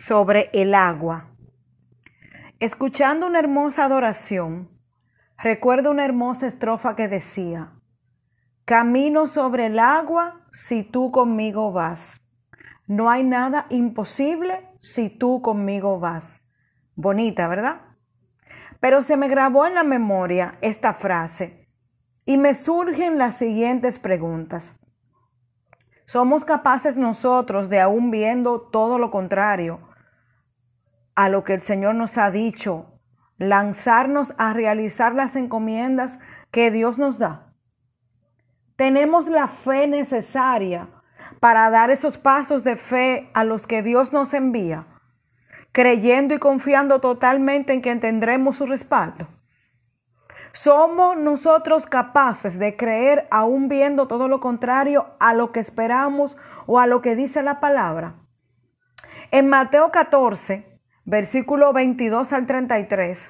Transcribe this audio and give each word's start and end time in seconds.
sobre 0.00 0.48
el 0.54 0.74
agua. 0.74 1.28
Escuchando 2.58 3.26
una 3.26 3.38
hermosa 3.38 3.84
adoración, 3.84 4.68
recuerdo 5.36 5.90
una 5.90 6.06
hermosa 6.06 6.46
estrofa 6.46 6.96
que 6.96 7.06
decía, 7.06 7.72
Camino 8.64 9.26
sobre 9.26 9.66
el 9.66 9.78
agua 9.78 10.40
si 10.52 10.84
tú 10.84 11.10
conmigo 11.10 11.70
vas. 11.72 12.18
No 12.86 13.10
hay 13.10 13.24
nada 13.24 13.66
imposible 13.68 14.66
si 14.80 15.10
tú 15.10 15.42
conmigo 15.42 16.00
vas. 16.00 16.46
Bonita, 16.96 17.46
¿verdad? 17.46 17.82
Pero 18.80 19.02
se 19.02 19.18
me 19.18 19.28
grabó 19.28 19.66
en 19.66 19.74
la 19.74 19.84
memoria 19.84 20.54
esta 20.62 20.94
frase 20.94 21.60
y 22.24 22.38
me 22.38 22.54
surgen 22.54 23.18
las 23.18 23.36
siguientes 23.36 23.98
preguntas. 23.98 24.74
¿Somos 26.06 26.44
capaces 26.46 26.96
nosotros 26.96 27.68
de 27.68 27.80
aún 27.80 28.10
viendo 28.10 28.62
todo 28.62 28.98
lo 28.98 29.10
contrario 29.10 29.78
a 31.20 31.28
lo 31.28 31.44
que 31.44 31.54
el 31.54 31.60
Señor 31.60 31.94
nos 31.94 32.16
ha 32.18 32.30
dicho, 32.30 32.86
lanzarnos 33.36 34.34
a 34.38 34.52
realizar 34.52 35.14
las 35.14 35.36
encomiendas 35.36 36.18
que 36.50 36.70
Dios 36.70 36.98
nos 36.98 37.18
da? 37.18 37.46
¿Tenemos 38.76 39.28
la 39.28 39.48
fe 39.48 39.86
necesaria 39.86 40.88
para 41.38 41.68
dar 41.70 41.90
esos 41.90 42.16
pasos 42.16 42.64
de 42.64 42.76
fe 42.76 43.30
a 43.34 43.44
los 43.44 43.66
que 43.66 43.82
Dios 43.82 44.12
nos 44.12 44.32
envía? 44.32 44.86
creyendo 45.72 46.34
y 46.34 46.38
confiando 46.38 47.00
totalmente 47.00 47.72
en 47.72 47.82
que 47.82 47.94
tendremos 47.96 48.56
su 48.56 48.66
respaldo. 48.66 49.26
¿Somos 50.52 51.16
nosotros 51.16 51.86
capaces 51.86 52.58
de 52.58 52.76
creer 52.76 53.28
aún 53.30 53.68
viendo 53.68 54.08
todo 54.08 54.26
lo 54.26 54.40
contrario 54.40 55.06
a 55.20 55.32
lo 55.32 55.52
que 55.52 55.60
esperamos 55.60 56.36
o 56.66 56.80
a 56.80 56.88
lo 56.88 57.02
que 57.02 57.14
dice 57.14 57.42
la 57.42 57.60
palabra? 57.60 58.14
En 59.30 59.48
Mateo 59.48 59.92
14, 59.92 60.69
versículo 61.10 61.72
22 61.72 62.32
al 62.32 62.46
33, 62.46 63.28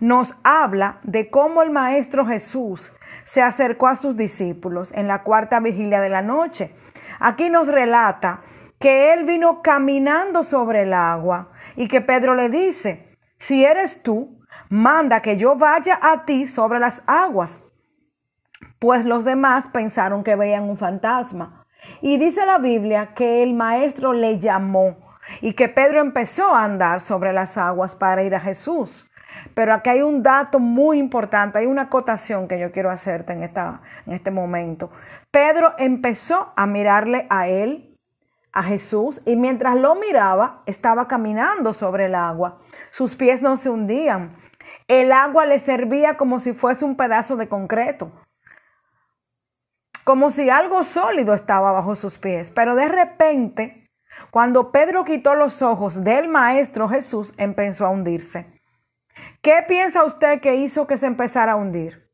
nos 0.00 0.34
habla 0.44 0.98
de 1.02 1.30
cómo 1.30 1.62
el 1.62 1.70
Maestro 1.70 2.26
Jesús 2.26 2.92
se 3.24 3.40
acercó 3.40 3.88
a 3.88 3.96
sus 3.96 4.16
discípulos 4.16 4.92
en 4.92 5.08
la 5.08 5.22
cuarta 5.22 5.58
vigilia 5.58 6.02
de 6.02 6.10
la 6.10 6.20
noche. 6.20 6.74
Aquí 7.18 7.48
nos 7.48 7.68
relata 7.68 8.42
que 8.78 9.14
Él 9.14 9.24
vino 9.24 9.62
caminando 9.62 10.42
sobre 10.42 10.82
el 10.82 10.92
agua 10.92 11.48
y 11.74 11.88
que 11.88 12.02
Pedro 12.02 12.34
le 12.34 12.50
dice, 12.50 13.08
si 13.38 13.64
eres 13.64 14.02
tú, 14.02 14.36
manda 14.68 15.22
que 15.22 15.38
yo 15.38 15.56
vaya 15.56 15.98
a 16.02 16.26
ti 16.26 16.48
sobre 16.48 16.80
las 16.80 17.02
aguas. 17.06 17.62
Pues 18.78 19.06
los 19.06 19.24
demás 19.24 19.68
pensaron 19.72 20.22
que 20.22 20.36
veían 20.36 20.64
un 20.64 20.76
fantasma. 20.76 21.64
Y 22.02 22.18
dice 22.18 22.44
la 22.44 22.58
Biblia 22.58 23.14
que 23.14 23.42
el 23.42 23.54
maestro 23.54 24.12
le 24.12 24.38
llamó 24.38 24.94
y 25.40 25.54
que 25.54 25.68
Pedro 25.68 26.00
empezó 26.00 26.54
a 26.54 26.64
andar 26.64 27.00
sobre 27.00 27.32
las 27.32 27.56
aguas 27.56 27.94
para 27.94 28.22
ir 28.22 28.34
a 28.34 28.40
Jesús. 28.40 29.08
Pero 29.54 29.74
aquí 29.74 29.90
hay 29.90 30.02
un 30.02 30.22
dato 30.22 30.58
muy 30.58 30.98
importante, 30.98 31.58
hay 31.58 31.66
una 31.66 31.82
acotación 31.82 32.48
que 32.48 32.58
yo 32.58 32.72
quiero 32.72 32.90
hacerte 32.90 33.32
en, 33.32 33.42
esta, 33.42 33.80
en 34.06 34.12
este 34.12 34.30
momento. 34.30 34.90
Pedro 35.30 35.74
empezó 35.78 36.52
a 36.56 36.66
mirarle 36.66 37.26
a 37.30 37.48
él 37.48 37.88
a 38.52 38.62
Jesús 38.62 39.22
y 39.24 39.36
mientras 39.36 39.76
lo 39.76 39.94
miraba 39.94 40.62
estaba 40.66 41.08
caminando 41.08 41.72
sobre 41.72 42.06
el 42.06 42.14
agua. 42.14 42.58
Sus 42.92 43.14
pies 43.14 43.42
no 43.42 43.56
se 43.56 43.70
hundían. 43.70 44.36
El 44.88 45.12
agua 45.12 45.46
le 45.46 45.58
servía 45.58 46.16
como 46.16 46.38
si 46.38 46.52
fuese 46.52 46.84
un 46.84 46.96
pedazo 46.96 47.36
de 47.36 47.48
concreto, 47.48 48.12
como 50.04 50.30
si 50.30 50.50
algo 50.50 50.84
sólido 50.84 51.34
estaba 51.34 51.72
bajo 51.72 51.96
sus 51.96 52.18
pies. 52.18 52.50
Pero 52.50 52.74
de 52.74 52.88
repente, 52.88 53.81
cuando 54.30 54.72
Pedro 54.72 55.04
quitó 55.04 55.34
los 55.34 55.62
ojos 55.62 56.04
del 56.04 56.28
Maestro 56.28 56.88
Jesús, 56.88 57.34
empezó 57.36 57.86
a 57.86 57.90
hundirse. 57.90 58.60
¿Qué 59.40 59.64
piensa 59.66 60.04
usted 60.04 60.40
que 60.40 60.56
hizo 60.56 60.86
que 60.86 60.98
se 60.98 61.06
empezara 61.06 61.52
a 61.52 61.56
hundir? 61.56 62.10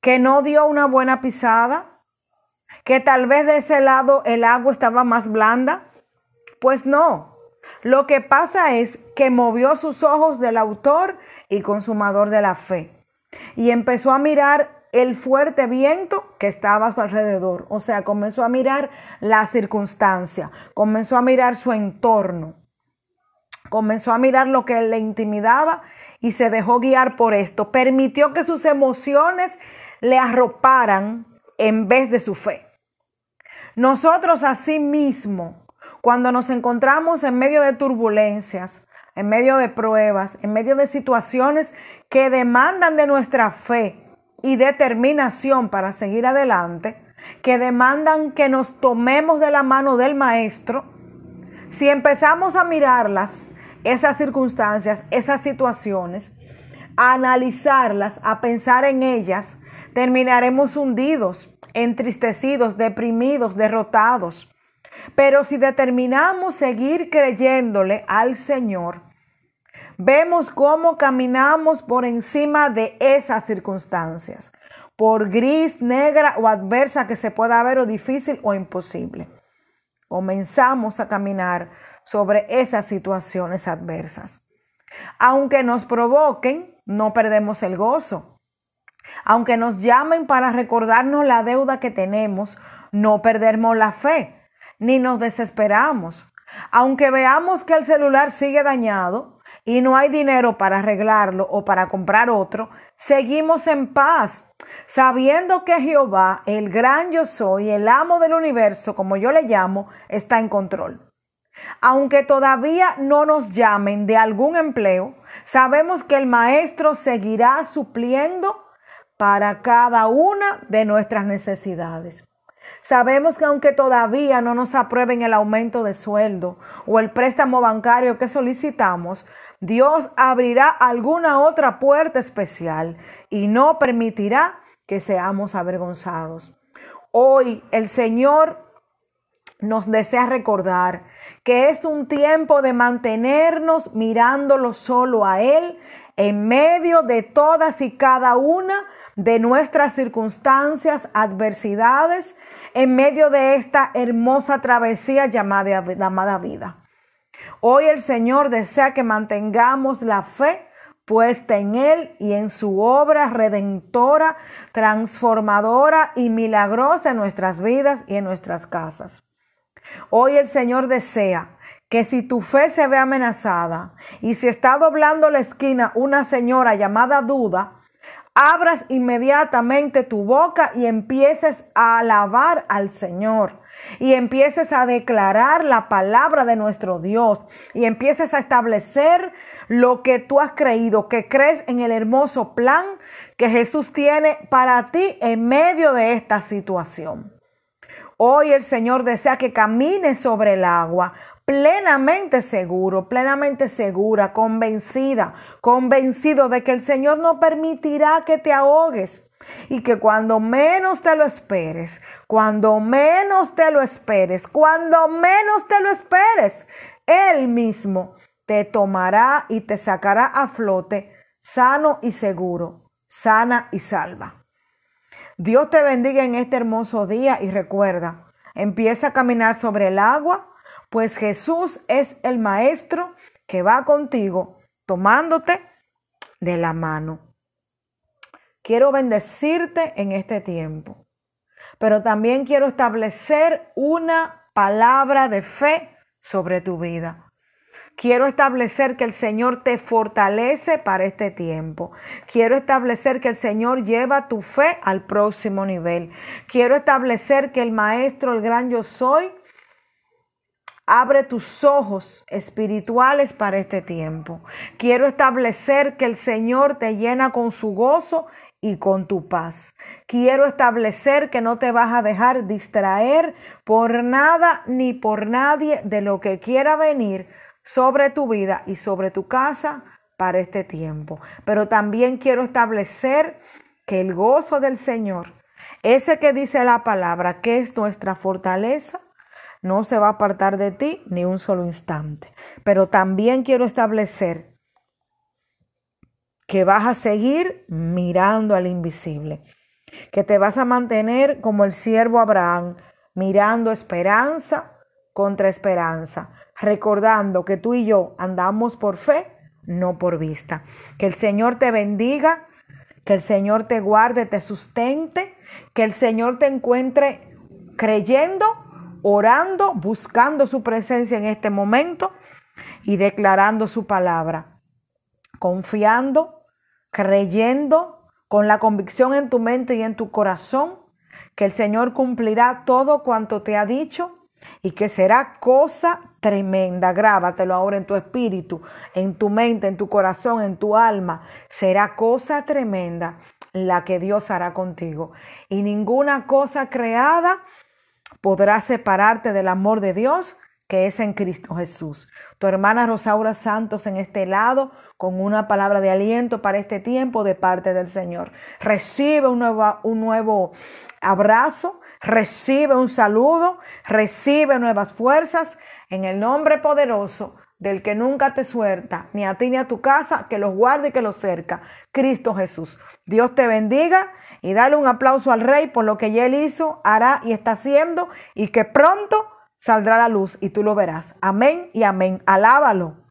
¿Que 0.00 0.18
no 0.18 0.42
dio 0.42 0.66
una 0.66 0.86
buena 0.86 1.20
pisada? 1.20 1.94
que 2.84 3.00
tal 3.00 3.26
vez 3.26 3.46
de 3.46 3.58
ese 3.58 3.80
lado 3.80 4.22
el 4.24 4.44
agua 4.44 4.72
estaba 4.72 5.04
más 5.04 5.30
blanda? 5.30 5.82
Pues 6.60 6.86
no. 6.86 7.34
Lo 7.82 8.06
que 8.06 8.20
pasa 8.20 8.76
es 8.76 8.98
que 9.14 9.28
movió 9.28 9.76
sus 9.76 10.02
ojos 10.02 10.40
del 10.40 10.56
autor 10.56 11.18
y 11.50 11.60
consumador 11.60 12.30
de 12.30 12.40
la 12.42 12.54
fe 12.54 12.90
y 13.56 13.70
empezó 13.70 14.10
a 14.10 14.18
mirar 14.18 14.77
el 14.92 15.16
fuerte 15.16 15.66
viento 15.66 16.24
que 16.38 16.48
estaba 16.48 16.86
a 16.86 16.92
su 16.92 17.00
alrededor. 17.00 17.66
O 17.68 17.80
sea, 17.80 18.02
comenzó 18.02 18.44
a 18.44 18.48
mirar 18.48 18.90
la 19.20 19.46
circunstancia, 19.46 20.50
comenzó 20.74 21.16
a 21.16 21.22
mirar 21.22 21.56
su 21.56 21.72
entorno, 21.72 22.54
comenzó 23.70 24.12
a 24.12 24.18
mirar 24.18 24.46
lo 24.46 24.64
que 24.64 24.80
le 24.82 24.98
intimidaba 24.98 25.82
y 26.20 26.32
se 26.32 26.50
dejó 26.50 26.80
guiar 26.80 27.16
por 27.16 27.34
esto. 27.34 27.70
Permitió 27.70 28.32
que 28.32 28.44
sus 28.44 28.64
emociones 28.64 29.52
le 30.00 30.18
arroparan 30.18 31.26
en 31.58 31.88
vez 31.88 32.10
de 32.10 32.20
su 32.20 32.34
fe. 32.34 32.62
Nosotros 33.76 34.42
asimismo, 34.42 35.66
cuando 36.00 36.32
nos 36.32 36.50
encontramos 36.50 37.22
en 37.24 37.38
medio 37.38 37.62
de 37.62 37.74
turbulencias, 37.74 38.84
en 39.14 39.28
medio 39.28 39.56
de 39.56 39.68
pruebas, 39.68 40.38
en 40.42 40.52
medio 40.52 40.76
de 40.76 40.86
situaciones 40.86 41.72
que 42.08 42.30
demandan 42.30 42.96
de 42.96 43.06
nuestra 43.06 43.50
fe 43.50 44.07
y 44.42 44.56
determinación 44.56 45.68
para 45.68 45.92
seguir 45.92 46.26
adelante, 46.26 46.96
que 47.42 47.58
demandan 47.58 48.32
que 48.32 48.48
nos 48.48 48.80
tomemos 48.80 49.40
de 49.40 49.50
la 49.50 49.62
mano 49.62 49.96
del 49.96 50.14
Maestro, 50.14 50.84
si 51.70 51.88
empezamos 51.88 52.56
a 52.56 52.64
mirarlas, 52.64 53.32
esas 53.84 54.16
circunstancias, 54.16 55.04
esas 55.10 55.40
situaciones, 55.42 56.34
a 56.96 57.12
analizarlas, 57.12 58.18
a 58.22 58.40
pensar 58.40 58.84
en 58.84 59.02
ellas, 59.02 59.56
terminaremos 59.94 60.76
hundidos 60.76 61.58
entristecidos, 61.74 62.76
deprimidos, 62.76 63.56
derrotados. 63.56 64.50
Pero 65.14 65.44
si 65.44 65.56
determinamos 65.56 66.54
seguir 66.54 67.10
creyéndole 67.10 68.04
al 68.08 68.36
Señor, 68.36 69.00
vemos 69.98 70.50
cómo 70.50 70.96
caminamos 70.96 71.82
por 71.82 72.04
encima 72.04 72.70
de 72.70 72.96
esas 73.00 73.44
circunstancias, 73.44 74.52
por 74.96 75.28
gris, 75.28 75.82
negra 75.82 76.36
o 76.38 76.48
adversa 76.48 77.06
que 77.06 77.16
se 77.16 77.30
pueda 77.30 77.62
ver 77.64 77.80
o 77.80 77.86
difícil 77.86 78.38
o 78.42 78.54
imposible. 78.54 79.28
Comenzamos 80.08 81.00
a 81.00 81.08
caminar 81.08 81.70
sobre 82.04 82.46
esas 82.48 82.86
situaciones 82.86 83.68
adversas. 83.68 84.42
Aunque 85.18 85.62
nos 85.62 85.84
provoquen, 85.84 86.72
no 86.86 87.12
perdemos 87.12 87.62
el 87.62 87.76
gozo. 87.76 88.40
Aunque 89.24 89.56
nos 89.56 89.80
llamen 89.80 90.26
para 90.26 90.52
recordarnos 90.52 91.26
la 91.26 91.42
deuda 91.42 91.80
que 91.80 91.90
tenemos, 91.90 92.56
no 92.92 93.20
perdemos 93.20 93.76
la 93.76 93.92
fe, 93.92 94.34
ni 94.78 94.98
nos 94.98 95.18
desesperamos. 95.18 96.32
Aunque 96.70 97.10
veamos 97.10 97.64
que 97.64 97.74
el 97.74 97.84
celular 97.84 98.30
sigue 98.30 98.62
dañado 98.62 99.37
y 99.68 99.82
no 99.82 99.98
hay 99.98 100.08
dinero 100.08 100.56
para 100.56 100.78
arreglarlo 100.78 101.46
o 101.50 101.62
para 101.62 101.90
comprar 101.90 102.30
otro, 102.30 102.70
seguimos 102.96 103.66
en 103.66 103.92
paz, 103.92 104.50
sabiendo 104.86 105.62
que 105.66 105.78
Jehová, 105.82 106.40
el 106.46 106.70
gran 106.70 107.12
yo 107.12 107.26
soy, 107.26 107.68
el 107.68 107.86
amo 107.86 108.18
del 108.18 108.32
universo, 108.32 108.96
como 108.96 109.18
yo 109.18 109.30
le 109.30 109.42
llamo, 109.42 109.90
está 110.08 110.38
en 110.38 110.48
control. 110.48 111.02
Aunque 111.82 112.22
todavía 112.22 112.94
no 112.96 113.26
nos 113.26 113.52
llamen 113.52 114.06
de 114.06 114.16
algún 114.16 114.56
empleo, 114.56 115.12
sabemos 115.44 116.02
que 116.02 116.16
el 116.16 116.26
Maestro 116.26 116.94
seguirá 116.94 117.66
supliendo 117.66 118.64
para 119.18 119.60
cada 119.60 120.06
una 120.06 120.60
de 120.70 120.86
nuestras 120.86 121.26
necesidades. 121.26 122.24
Sabemos 122.88 123.36
que 123.36 123.44
aunque 123.44 123.72
todavía 123.72 124.40
no 124.40 124.54
nos 124.54 124.74
aprueben 124.74 125.20
el 125.20 125.34
aumento 125.34 125.82
de 125.82 125.92
sueldo 125.92 126.56
o 126.86 126.98
el 126.98 127.10
préstamo 127.10 127.60
bancario 127.60 128.16
que 128.16 128.30
solicitamos, 128.30 129.26
Dios 129.60 130.10
abrirá 130.16 130.68
alguna 130.68 131.38
otra 131.38 131.80
puerta 131.80 132.18
especial 132.18 132.96
y 133.28 133.46
no 133.46 133.78
permitirá 133.78 134.60
que 134.86 135.02
seamos 135.02 135.54
avergonzados. 135.54 136.58
Hoy 137.10 137.62
el 137.72 137.90
Señor 137.90 138.56
nos 139.60 139.90
desea 139.90 140.24
recordar 140.24 141.02
que 141.42 141.68
es 141.68 141.84
un 141.84 142.08
tiempo 142.08 142.62
de 142.62 142.72
mantenernos 142.72 143.94
mirándolo 143.94 144.72
solo 144.72 145.26
a 145.26 145.42
Él 145.42 145.78
en 146.16 146.48
medio 146.48 147.02
de 147.02 147.22
todas 147.22 147.82
y 147.82 147.98
cada 147.98 148.38
una 148.38 148.86
de 149.14 149.38
nuestras 149.40 149.94
circunstancias, 149.94 151.10
adversidades, 151.12 152.34
en 152.74 152.96
medio 152.96 153.30
de 153.30 153.56
esta 153.56 153.90
hermosa 153.94 154.60
travesía 154.60 155.26
llamada, 155.26 155.84
llamada 155.94 156.38
vida. 156.38 156.76
Hoy 157.60 157.86
el 157.86 158.00
Señor 158.00 158.50
desea 158.50 158.94
que 158.94 159.02
mantengamos 159.02 160.02
la 160.02 160.22
fe 160.22 160.68
puesta 161.04 161.56
en 161.56 161.74
Él 161.74 162.14
y 162.18 162.34
en 162.34 162.50
su 162.50 162.80
obra 162.80 163.30
redentora, 163.30 164.36
transformadora 164.72 166.12
y 166.14 166.28
milagrosa 166.28 167.10
en 167.10 167.16
nuestras 167.16 167.60
vidas 167.60 168.04
y 168.06 168.16
en 168.16 168.24
nuestras 168.24 168.66
casas. 168.66 169.24
Hoy 170.10 170.36
el 170.36 170.46
Señor 170.48 170.86
desea 170.86 171.48
que 171.88 172.04
si 172.04 172.22
tu 172.22 172.42
fe 172.42 172.68
se 172.68 172.86
ve 172.86 172.98
amenazada 172.98 173.94
y 174.20 174.34
si 174.34 174.46
está 174.46 174.76
doblando 174.76 175.30
la 175.30 175.38
esquina 175.38 175.92
una 175.94 176.24
señora 176.24 176.74
llamada 176.74 177.22
duda, 177.22 177.77
abras 178.38 178.84
inmediatamente 178.88 180.04
tu 180.04 180.22
boca 180.22 180.70
y 180.76 180.86
empieces 180.86 181.66
a 181.74 181.98
alabar 181.98 182.66
al 182.68 182.88
Señor. 182.88 183.58
Y 183.98 184.12
empieces 184.14 184.72
a 184.72 184.86
declarar 184.86 185.64
la 185.64 185.88
palabra 185.88 186.44
de 186.44 186.54
nuestro 186.54 187.00
Dios. 187.00 187.44
Y 187.74 187.84
empieces 187.84 188.34
a 188.34 188.38
establecer 188.38 189.32
lo 189.66 190.04
que 190.04 190.20
tú 190.20 190.38
has 190.38 190.52
creído, 190.52 191.08
que 191.08 191.28
crees 191.28 191.64
en 191.66 191.80
el 191.80 191.90
hermoso 191.90 192.54
plan 192.54 192.86
que 193.36 193.50
Jesús 193.50 193.92
tiene 193.92 194.38
para 194.50 194.92
ti 194.92 195.18
en 195.20 195.48
medio 195.48 195.92
de 195.92 196.12
esta 196.12 196.42
situación. 196.42 197.32
Hoy 198.18 198.52
el 198.52 198.62
Señor 198.62 199.02
desea 199.02 199.36
que 199.36 199.52
camines 199.52 200.20
sobre 200.20 200.54
el 200.54 200.64
agua 200.64 201.14
plenamente 201.48 202.42
seguro, 202.42 203.08
plenamente 203.08 203.70
segura, 203.70 204.34
convencida, 204.34 205.32
convencido 205.62 206.50
de 206.50 206.62
que 206.62 206.72
el 206.72 206.82
Señor 206.82 207.20
no 207.20 207.40
permitirá 207.40 208.22
que 208.26 208.36
te 208.36 208.52
ahogues 208.52 209.26
y 209.70 209.82
que 209.82 209.98
cuando 209.98 210.40
menos 210.40 211.00
te 211.00 211.16
lo 211.16 211.24
esperes, 211.24 212.02
cuando 212.26 212.80
menos 212.80 213.54
te 213.54 213.70
lo 213.70 213.80
esperes, 213.80 214.46
cuando 214.46 215.08
menos 215.08 215.66
te 215.66 215.80
lo 215.80 215.90
esperes, 215.90 216.66
Él 217.06 217.48
mismo 217.48 218.14
te 218.44 218.66
tomará 218.66 219.46
y 219.48 219.62
te 219.62 219.78
sacará 219.78 220.26
a 220.26 220.48
flote 220.48 221.10
sano 221.40 221.98
y 222.02 222.12
seguro, 222.12 222.90
sana 223.06 223.68
y 223.72 223.78
salva. 223.78 224.34
Dios 225.38 225.70
te 225.70 225.80
bendiga 225.80 226.24
en 226.24 226.34
este 226.34 226.56
hermoso 226.56 227.06
día 227.06 227.38
y 227.40 227.48
recuerda, 227.50 228.24
empieza 228.54 229.06
a 229.06 229.12
caminar 229.14 229.54
sobre 229.54 229.88
el 229.88 229.98
agua, 229.98 230.46
pues 230.90 231.16
Jesús 231.16 231.80
es 231.88 232.16
el 232.22 232.38
Maestro 232.38 233.14
que 233.46 233.62
va 233.62 233.84
contigo 233.84 234.58
tomándote 234.86 235.60
de 236.40 236.56
la 236.56 236.72
mano. 236.72 237.20
Quiero 238.62 238.92
bendecirte 238.92 239.94
en 239.96 240.12
este 240.12 240.40
tiempo, 240.40 241.06
pero 241.78 242.02
también 242.02 242.44
quiero 242.44 242.68
establecer 242.68 243.72
una 243.76 244.36
palabra 244.54 245.28
de 245.28 245.42
fe 245.42 245.88
sobre 246.20 246.60
tu 246.60 246.78
vida. 246.78 247.28
Quiero 247.96 248.26
establecer 248.26 248.96
que 248.96 249.02
el 249.02 249.12
Señor 249.12 249.64
te 249.64 249.76
fortalece 249.76 250.78
para 250.78 251.04
este 251.04 251.32
tiempo. 251.32 251.90
Quiero 252.30 252.56
establecer 252.56 253.20
que 253.20 253.28
el 253.28 253.34
Señor 253.34 253.84
lleva 253.84 254.28
tu 254.28 254.40
fe 254.40 254.78
al 254.82 255.04
próximo 255.04 255.66
nivel. 255.66 256.12
Quiero 256.46 256.76
establecer 256.76 257.50
que 257.50 257.60
el 257.60 257.72
Maestro, 257.72 258.34
el 258.34 258.40
gran 258.40 258.70
yo 258.70 258.84
soy, 258.84 259.32
abre 260.88 261.22
tus 261.22 261.64
ojos 261.64 262.24
espirituales 262.28 263.34
para 263.34 263.58
este 263.58 263.82
tiempo. 263.82 264.40
Quiero 264.78 265.06
establecer 265.06 265.98
que 265.98 266.06
el 266.06 266.16
Señor 266.16 266.76
te 266.76 266.96
llena 266.96 267.30
con 267.30 267.52
su 267.52 267.74
gozo 267.74 268.26
y 268.62 268.78
con 268.78 269.06
tu 269.06 269.28
paz. 269.28 269.74
Quiero 270.06 270.46
establecer 270.46 271.28
que 271.28 271.42
no 271.42 271.58
te 271.58 271.72
vas 271.72 271.92
a 271.92 272.00
dejar 272.00 272.46
distraer 272.46 273.34
por 273.64 274.02
nada 274.02 274.62
ni 274.66 274.94
por 274.94 275.26
nadie 275.26 275.82
de 275.84 276.00
lo 276.00 276.20
que 276.20 276.40
quiera 276.40 276.76
venir 276.76 277.28
sobre 277.62 278.08
tu 278.08 278.26
vida 278.26 278.62
y 278.64 278.76
sobre 278.76 279.10
tu 279.10 279.28
casa 279.28 279.84
para 280.16 280.38
este 280.38 280.64
tiempo. 280.64 281.20
Pero 281.44 281.68
también 281.68 282.16
quiero 282.16 282.42
establecer 282.42 283.38
que 283.84 284.00
el 284.00 284.14
gozo 284.14 284.58
del 284.58 284.78
Señor, 284.78 285.34
ese 285.82 286.18
que 286.18 286.32
dice 286.32 286.64
la 286.64 286.82
palabra, 286.82 287.42
que 287.42 287.58
es 287.58 287.76
nuestra 287.76 288.14
fortaleza, 288.14 289.00
no 289.62 289.84
se 289.84 289.98
va 289.98 290.06
a 290.06 290.12
apartar 290.12 290.56
de 290.56 290.70
ti 290.70 291.02
ni 291.06 291.24
un 291.24 291.38
solo 291.38 291.64
instante. 291.64 292.28
Pero 292.64 292.88
también 292.88 293.42
quiero 293.42 293.64
establecer 293.64 294.58
que 296.46 296.64
vas 296.64 296.86
a 296.86 296.94
seguir 296.94 297.64
mirando 297.68 298.54
al 298.54 298.66
invisible, 298.66 299.42
que 300.12 300.24
te 300.24 300.38
vas 300.38 300.56
a 300.56 300.64
mantener 300.64 301.40
como 301.40 301.64
el 301.64 301.72
siervo 301.72 302.20
Abraham, 302.20 302.76
mirando 303.14 303.70
esperanza 303.70 304.72
contra 305.12 305.48
esperanza, 305.48 306.30
recordando 306.60 307.44
que 307.44 307.56
tú 307.56 307.74
y 307.74 307.84
yo 307.84 308.14
andamos 308.18 308.76
por 308.76 308.96
fe, 308.96 309.26
no 309.66 309.98
por 309.98 310.18
vista. 310.18 310.62
Que 310.98 311.06
el 311.06 311.14
Señor 311.14 311.58
te 311.58 311.70
bendiga, 311.70 312.46
que 313.04 313.14
el 313.14 313.20
Señor 313.20 313.64
te 313.64 313.80
guarde, 313.80 314.24
te 314.24 314.40
sustente, 314.40 315.34
que 315.74 315.84
el 315.84 315.92
Señor 315.92 316.38
te 316.38 316.46
encuentre 316.46 317.28
creyendo, 317.76 318.46
orando, 319.14 319.74
buscando 319.74 320.46
su 320.46 320.62
presencia 320.62 321.18
en 321.18 321.26
este 321.26 321.50
momento 321.50 322.10
y 322.84 322.96
declarando 322.96 323.68
su 323.68 323.86
palabra, 323.86 324.46
confiando, 325.38 326.34
creyendo, 326.90 327.96
con 328.28 328.46
la 328.46 328.58
convicción 328.58 329.14
en 329.14 329.30
tu 329.30 329.38
mente 329.38 329.76
y 329.76 329.82
en 329.82 329.94
tu 329.94 330.10
corazón, 330.10 330.78
que 331.34 331.46
el 331.46 331.52
Señor 331.52 331.94
cumplirá 331.94 332.64
todo 332.66 333.02
cuanto 333.02 333.42
te 333.42 333.56
ha 333.56 333.64
dicho 333.64 334.14
y 334.62 334.72
que 334.72 334.88
será 334.88 335.36
cosa 335.40 336.00
tremenda. 336.20 336.92
Grábatelo 336.92 337.54
ahora 337.54 337.78
en 337.78 337.86
tu 337.86 337.94
espíritu, 337.94 338.60
en 338.94 339.14
tu 339.14 339.30
mente, 339.30 339.66
en 339.66 339.76
tu 339.76 339.88
corazón, 339.88 340.42
en 340.42 340.56
tu 340.56 340.76
alma. 340.76 341.22
Será 341.48 341.96
cosa 341.96 342.44
tremenda 342.44 343.18
la 343.52 343.84
que 343.84 343.98
Dios 343.98 344.30
hará 344.30 344.52
contigo. 344.52 345.12
Y 345.48 345.62
ninguna 345.62 346.26
cosa 346.26 346.68
creada 346.68 347.38
podrá 348.20 348.60
separarte 348.60 349.32
del 349.32 349.48
amor 349.48 349.80
de 349.80 349.94
Dios 349.94 350.36
que 350.68 350.86
es 350.86 351.00
en 351.00 351.14
Cristo 351.14 351.54
Jesús. 351.54 352.08
Tu 352.38 352.46
hermana 352.46 352.86
Rosaura 352.86 353.32
Santos 353.32 353.86
en 353.86 353.96
este 353.96 354.26
lado 354.26 354.70
con 354.98 355.18
una 355.18 355.48
palabra 355.48 355.80
de 355.80 355.90
aliento 355.90 356.42
para 356.42 356.58
este 356.58 356.78
tiempo 356.78 357.24
de 357.24 357.34
parte 357.34 357.72
del 357.72 357.88
Señor. 357.88 358.32
Recibe 358.60 359.28
un 359.28 359.38
nuevo, 359.38 359.78
un 359.82 360.00
nuevo 360.00 360.52
abrazo, 361.00 361.80
recibe 362.02 362.76
un 362.76 362.90
saludo, 362.90 363.58
recibe 363.86 364.58
nuevas 364.58 364.92
fuerzas 364.92 365.58
en 365.88 366.04
el 366.04 366.20
nombre 366.20 366.58
poderoso 366.58 367.34
del 367.58 367.82
que 367.82 367.94
nunca 367.94 368.34
te 368.34 368.44
suelta, 368.44 369.06
ni 369.12 369.24
a 369.24 369.34
ti 369.34 369.50
ni 369.50 369.56
a 369.56 369.66
tu 369.66 369.80
casa, 369.80 370.26
que 370.28 370.38
los 370.38 370.54
guarde 370.54 370.88
y 370.88 370.92
que 370.92 371.02
los 371.02 371.16
cerca, 371.16 371.62
Cristo 371.92 372.34
Jesús. 372.34 372.78
Dios 373.06 373.34
te 373.34 373.46
bendiga 373.46 374.12
y 374.42 374.52
dale 374.52 374.76
un 374.76 374.86
aplauso 374.86 375.32
al 375.32 375.40
Rey 375.40 375.68
por 375.68 375.84
lo 375.84 375.98
que 375.98 376.12
ya 376.12 376.26
él 376.26 376.34
hizo, 376.34 376.80
hará 376.84 377.20
y 377.24 377.32
está 377.32 377.52
haciendo 377.52 378.08
y 378.34 378.48
que 378.48 378.64
pronto 378.64 379.28
saldrá 379.58 379.98
la 379.98 380.08
luz 380.08 380.38
y 380.40 380.50
tú 380.50 380.62
lo 380.62 380.74
verás. 380.74 381.14
Amén 381.20 381.70
y 381.72 381.82
amén. 381.82 382.22
Alábalo. 382.26 383.07